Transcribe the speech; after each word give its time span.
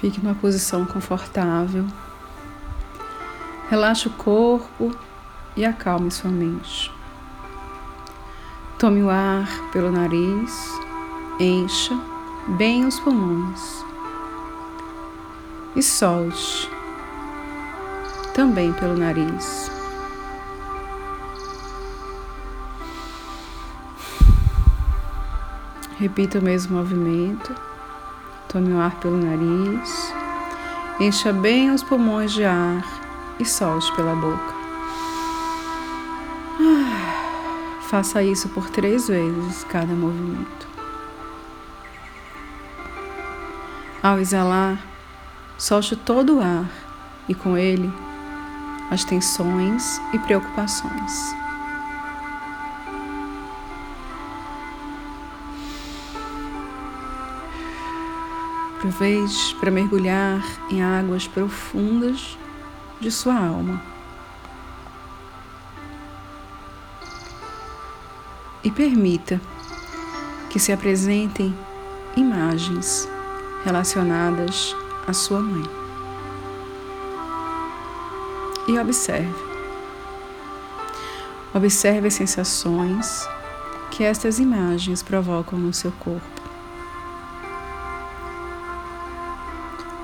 Fique 0.00 0.20
numa 0.20 0.36
posição 0.36 0.84
confortável. 0.84 1.84
Relaxe 3.68 4.06
o 4.06 4.12
corpo 4.12 4.96
e 5.56 5.64
acalme 5.66 6.08
sua 6.08 6.30
mente. 6.30 6.92
Tome 8.78 9.02
o 9.02 9.10
ar 9.10 9.48
pelo 9.72 9.90
nariz, 9.90 10.72
encha 11.40 11.98
bem 12.56 12.86
os 12.86 13.00
pulmões 13.00 13.84
e 15.74 15.82
solte 15.82 16.70
também 18.34 18.72
pelo 18.74 18.96
nariz. 18.96 19.68
Repita 25.98 26.38
o 26.38 26.42
mesmo 26.42 26.76
movimento. 26.76 27.67
Tome 28.48 28.72
o 28.72 28.80
ar 28.80 28.96
pelo 28.96 29.18
nariz, 29.18 30.14
encha 30.98 31.34
bem 31.34 31.70
os 31.70 31.82
pulmões 31.82 32.32
de 32.32 32.44
ar 32.44 32.82
e 33.38 33.44
solte 33.44 33.94
pela 33.94 34.14
boca. 34.14 34.54
Ah, 36.58 37.82
faça 37.90 38.22
isso 38.22 38.48
por 38.48 38.70
três 38.70 39.06
vezes 39.06 39.64
cada 39.64 39.92
movimento. 39.92 40.66
Ao 44.02 44.18
exalar, 44.18 44.78
solte 45.58 45.94
todo 45.94 46.38
o 46.38 46.40
ar 46.40 46.70
e 47.28 47.34
com 47.34 47.54
ele 47.54 47.92
as 48.90 49.04
tensões 49.04 50.00
e 50.14 50.18
preocupações. 50.20 51.47
Aproveite 58.78 59.56
para 59.56 59.72
mergulhar 59.72 60.40
em 60.70 60.80
águas 60.80 61.26
profundas 61.26 62.38
de 63.00 63.10
sua 63.10 63.34
alma. 63.34 63.82
E 68.62 68.70
permita 68.70 69.40
que 70.48 70.60
se 70.60 70.70
apresentem 70.70 71.52
imagens 72.16 73.08
relacionadas 73.64 74.76
à 75.08 75.12
sua 75.12 75.40
mãe. 75.40 75.68
E 78.68 78.78
observe. 78.78 79.34
Observe 81.52 82.06
as 82.06 82.14
sensações 82.14 83.28
que 83.90 84.04
estas 84.04 84.38
imagens 84.38 85.02
provocam 85.02 85.58
no 85.58 85.74
seu 85.74 85.90
corpo. 85.90 86.37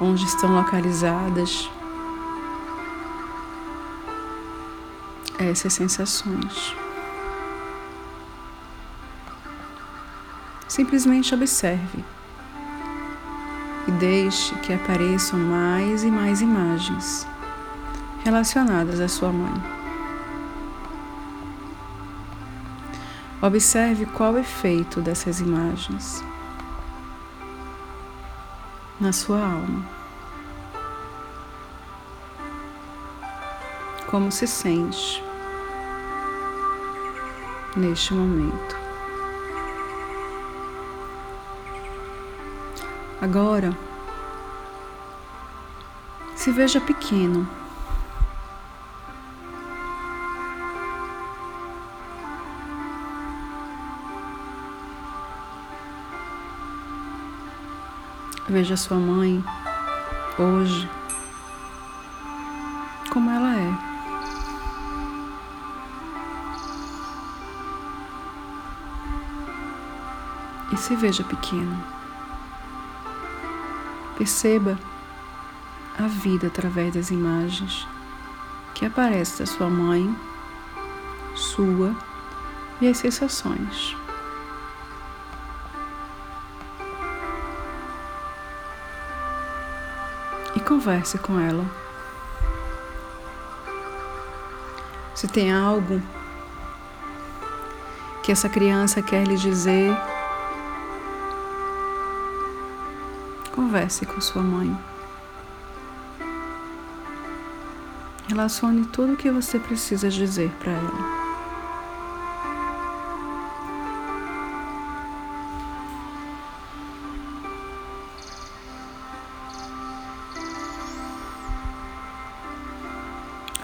Onde 0.05 0.25
estão 0.27 0.55
localizadas 0.55 1.71
essas 5.39 5.73
sensações. 5.73 6.77
Simplesmente 10.69 11.35
observe 11.35 12.05
e 13.89 13.91
deixe 13.93 14.55
que 14.57 14.73
apareçam 14.73 15.39
mais 15.39 16.05
e 16.05 16.11
mais 16.11 16.41
imagens 16.41 17.27
relacionadas 18.25 19.01
à 19.01 19.09
sua 19.09 19.33
mãe. 19.33 19.55
Observe 23.41 24.07
qual 24.07 24.35
o 24.35 24.39
efeito 24.39 25.01
dessas 25.01 25.41
imagens 25.41 26.25
na 29.01 29.13
sua 29.13 29.39
alma. 29.39 29.85
Como 34.07 34.31
se 34.31 34.47
sente 34.47 35.23
neste 37.77 38.15
momento. 38.15 38.77
Agora, 43.21 43.77
se 46.37 46.51
veja 46.53 46.81
pequeno. 46.81 47.64
Veja 58.49 58.77
sua 58.77 58.99
mãe 58.99 59.43
hoje 60.39 60.89
como 63.11 63.31
ela 63.31 63.55
é. 63.57 63.73
E 70.73 70.77
se 70.77 70.95
veja 70.97 71.25
pequeno. 71.25 71.83
Perceba 74.19 74.79
a 75.99 76.07
vida 76.07 76.49
através 76.49 76.93
das 76.93 77.11
imagens 77.11 77.87
que 78.75 78.85
aparecem 78.85 79.39
da 79.39 79.47
sua 79.51 79.71
mãe, 79.71 80.15
sua 81.35 81.97
e 82.81 82.89
as 82.89 82.99
sensações. 82.99 83.97
Converse 90.75 91.17
com 91.19 91.39
ela. 91.39 91.65
Se 95.15 95.29
tem 95.29 95.53
algo 95.53 96.03
que 98.25 98.33
essa 98.33 98.49
criança 98.49 99.01
quer 99.01 99.25
lhe 99.25 99.37
dizer, 99.37 99.97
converse 103.55 104.05
com 104.05 104.21
sua 104.21 104.43
mãe. 104.43 104.77
Relacione 108.27 108.85
tudo 108.87 109.13
o 109.13 109.17
que 109.17 109.31
você 109.31 109.61
precisa 109.61 110.11
dizer 110.11 110.51
para 110.59 110.73
ela. 110.73 111.24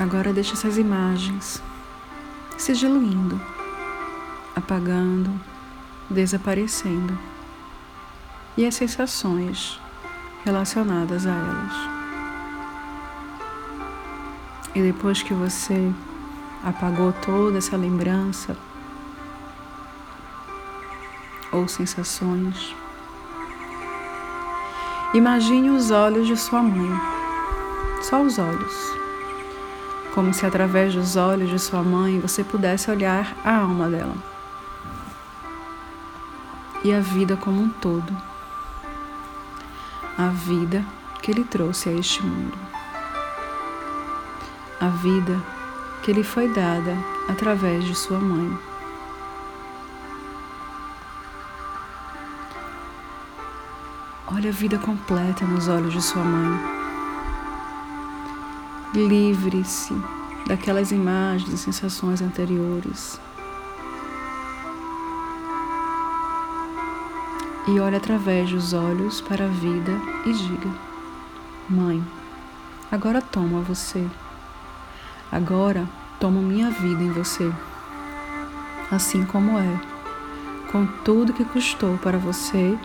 Agora 0.01 0.33
deixe 0.33 0.55
essas 0.55 0.79
imagens. 0.79 1.63
Se 2.57 2.73
diluindo, 2.73 3.39
apagando, 4.57 5.31
desaparecendo. 6.09 7.19
E 8.57 8.65
as 8.65 8.75
sensações 8.75 9.79
relacionadas 10.43 11.27
a 11.27 11.33
elas. 11.33 11.75
E 14.75 14.81
depois 14.81 15.23
que 15.23 15.35
você 15.35 15.93
apagou 16.65 17.13
toda 17.13 17.59
essa 17.59 17.77
lembrança 17.77 18.57
ou 21.53 21.69
sensações, 21.69 22.75
imagine 25.13 25.69
os 25.69 25.91
olhos 25.91 26.27
de 26.27 26.39
sua 26.39 26.63
mãe, 26.63 26.91
só 28.01 28.23
os 28.23 28.39
olhos 28.39 29.01
como 30.15 30.35
se 30.35 30.45
através 30.45 30.95
dos 30.95 31.17
olhos 31.17 31.51
de 31.51 31.59
sua 31.59 31.83
mãe 31.83 32.21
você 32.21 32.43
pudesse 32.43 32.91
olhar 32.91 33.37
a 33.45 33.57
alma 33.57 33.89
dela 33.89 34.31
e 36.83 36.93
a 36.93 37.01
vida 37.01 37.37
como 37.37 37.61
um 37.61 37.69
todo, 37.69 38.17
a 40.17 40.29
vida 40.29 40.85
que 41.23 41.33
lhe 41.33 41.45
trouxe 41.45 41.91
a 41.91 41.93
este 41.93 42.25
mundo, 42.25 42.59
a 44.81 44.89
vida 44.89 45.41
que 46.03 46.13
lhe 46.13 46.25
foi 46.25 46.49
dada 46.49 46.97
através 47.29 47.85
de 47.85 47.95
sua 47.95 48.19
mãe. 48.19 48.59
Olha 54.33 54.49
a 54.49 54.53
vida 54.53 54.79
completa 54.79 55.45
nos 55.45 55.69
olhos 55.69 55.93
de 55.93 56.01
sua 56.01 56.23
mãe. 56.23 56.80
Livre-se 58.93 59.95
daquelas 60.49 60.91
imagens 60.91 61.53
e 61.53 61.57
sensações 61.57 62.21
anteriores. 62.21 63.21
E 67.69 67.79
olhe 67.79 67.95
através 67.95 68.51
dos 68.51 68.73
olhos 68.73 69.21
para 69.21 69.45
a 69.45 69.49
vida 69.49 69.93
e 70.27 70.33
diga: 70.33 70.69
Mãe, 71.69 72.05
agora 72.91 73.23
toma 73.23 73.61
você. 73.61 74.05
Agora 75.31 75.89
tomo 76.19 76.43
minha 76.43 76.69
vida 76.71 77.01
em 77.01 77.13
você. 77.13 77.53
Assim 78.91 79.25
como 79.25 79.57
é, 79.57 79.81
com 80.73 80.85
tudo 81.05 81.33
que 81.33 81.45
custou 81.45 81.97
para 81.99 82.19
você 82.19 82.77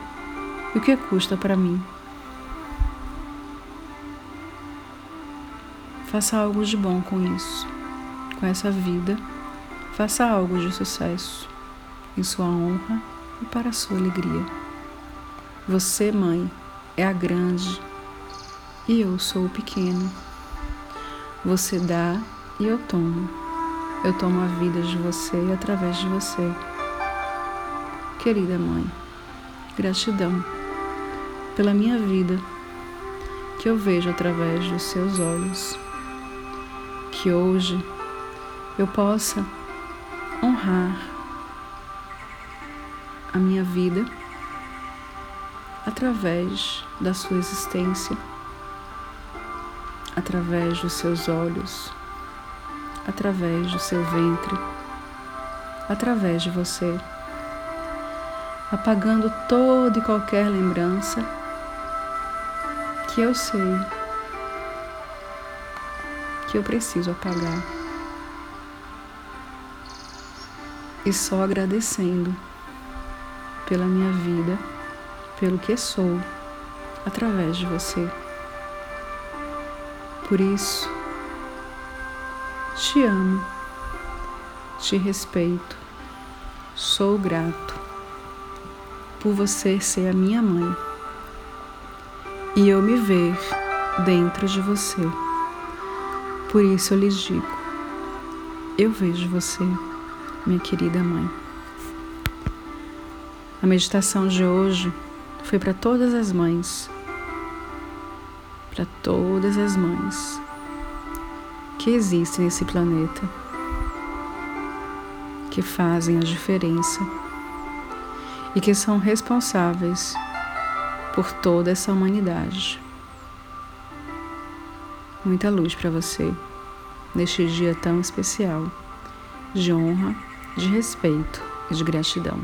e 0.75 0.77
o 0.77 0.81
que 0.81 0.95
custa 0.95 1.35
para 1.35 1.55
mim. 1.55 1.81
Faça 6.15 6.37
algo 6.37 6.63
de 6.63 6.77
bom 6.77 7.01
com 7.01 7.21
isso, 7.35 7.67
com 8.39 8.45
essa 8.45 8.71
vida. 8.71 9.17
Faça 9.95 10.23
algo 10.25 10.57
de 10.57 10.73
sucesso 10.73 11.49
em 12.17 12.23
sua 12.23 12.45
honra 12.45 13.01
e 13.41 13.45
para 13.47 13.67
a 13.67 13.73
sua 13.73 13.97
alegria. 13.97 14.45
Você, 15.67 16.13
mãe, 16.13 16.49
é 16.95 17.05
a 17.05 17.11
grande 17.11 17.81
e 18.87 19.01
eu 19.01 19.19
sou 19.19 19.47
o 19.47 19.49
pequeno. 19.49 20.09
Você 21.43 21.79
dá 21.79 22.17
e 22.61 22.65
eu 22.65 22.79
tomo. 22.87 23.29
Eu 24.05 24.17
tomo 24.17 24.39
a 24.39 24.47
vida 24.57 24.81
de 24.83 24.97
você 24.99 25.35
e 25.35 25.51
através 25.51 25.97
de 25.97 26.07
você. 26.07 26.49
Querida 28.19 28.57
mãe, 28.57 28.89
gratidão 29.75 30.41
pela 31.57 31.73
minha 31.73 31.99
vida 31.99 32.39
que 33.59 33.67
eu 33.67 33.77
vejo 33.77 34.09
através 34.09 34.65
dos 34.71 34.81
seus 34.81 35.19
olhos. 35.19 35.84
Que 37.25 37.31
hoje 37.31 37.83
eu 38.77 38.85
possa 38.85 39.43
honrar 40.43 40.95
a 43.33 43.39
minha 43.39 43.63
vida 43.63 44.05
através 45.87 46.85
da 47.01 47.15
sua 47.15 47.37
existência, 47.37 48.15
através 50.15 50.79
dos 50.81 50.93
seus 50.93 51.27
olhos, 51.27 51.91
através 53.07 53.71
do 53.71 53.79
seu 53.79 54.03
ventre, 54.03 54.59
através 55.89 56.43
de 56.43 56.51
você, 56.51 56.95
apagando 58.71 59.33
toda 59.49 59.97
e 59.97 60.03
qualquer 60.03 60.47
lembrança 60.47 61.25
que 63.07 63.21
eu 63.21 63.33
sei 63.33 63.94
que 66.55 66.59
eu 66.59 66.63
preciso 66.63 67.11
apagar. 67.11 67.61
E 71.05 71.11
só 71.11 71.43
agradecendo 71.43 72.33
pela 73.67 73.85
minha 73.85 74.09
vida, 74.13 74.57
pelo 75.37 75.59
que 75.59 75.75
sou, 75.75 76.17
através 77.05 77.57
de 77.57 77.65
você. 77.65 78.09
Por 80.29 80.39
isso, 80.39 80.89
te 82.77 83.03
amo, 83.03 83.43
te 84.79 84.95
respeito, 84.95 85.75
sou 86.73 87.17
grato 87.17 87.75
por 89.19 89.33
você 89.33 89.77
ser 89.81 90.07
a 90.07 90.13
minha 90.13 90.41
mãe 90.41 90.73
e 92.55 92.69
eu 92.69 92.81
me 92.81 92.95
ver 92.95 93.37
dentro 94.05 94.47
de 94.47 94.61
você. 94.61 95.24
Por 96.55 96.63
isso 96.63 96.93
eu 96.93 96.99
lhes 96.99 97.17
digo: 97.17 97.45
eu 98.77 98.89
vejo 98.89 99.27
você, 99.27 99.61
minha 100.45 100.57
querida 100.57 101.03
mãe. 101.03 101.29
A 103.61 103.67
meditação 103.67 104.25
de 104.25 104.41
hoje 104.45 104.89
foi 105.43 105.59
para 105.59 105.73
todas 105.73 106.13
as 106.13 106.31
mães, 106.31 106.89
para 108.73 108.85
todas 109.03 109.57
as 109.57 109.75
mães 109.75 110.41
que 111.77 111.89
existem 111.89 112.45
nesse 112.45 112.63
planeta, 112.63 113.29
que 115.51 115.61
fazem 115.61 116.15
a 116.15 116.21
diferença 116.21 117.01
e 118.55 118.61
que 118.61 118.73
são 118.73 118.97
responsáveis 118.97 120.15
por 121.13 121.33
toda 121.33 121.71
essa 121.71 121.91
humanidade. 121.91 122.84
Muita 125.25 125.49
luz 125.49 125.73
para 125.73 125.89
você 125.89 126.31
neste 127.15 127.47
dia 127.47 127.73
tão 127.73 127.99
especial, 127.99 128.71
de 129.55 129.73
honra, 129.73 130.15
de 130.55 130.67
respeito 130.67 131.41
e 131.71 131.73
de 131.73 131.83
gratidão. 131.83 132.39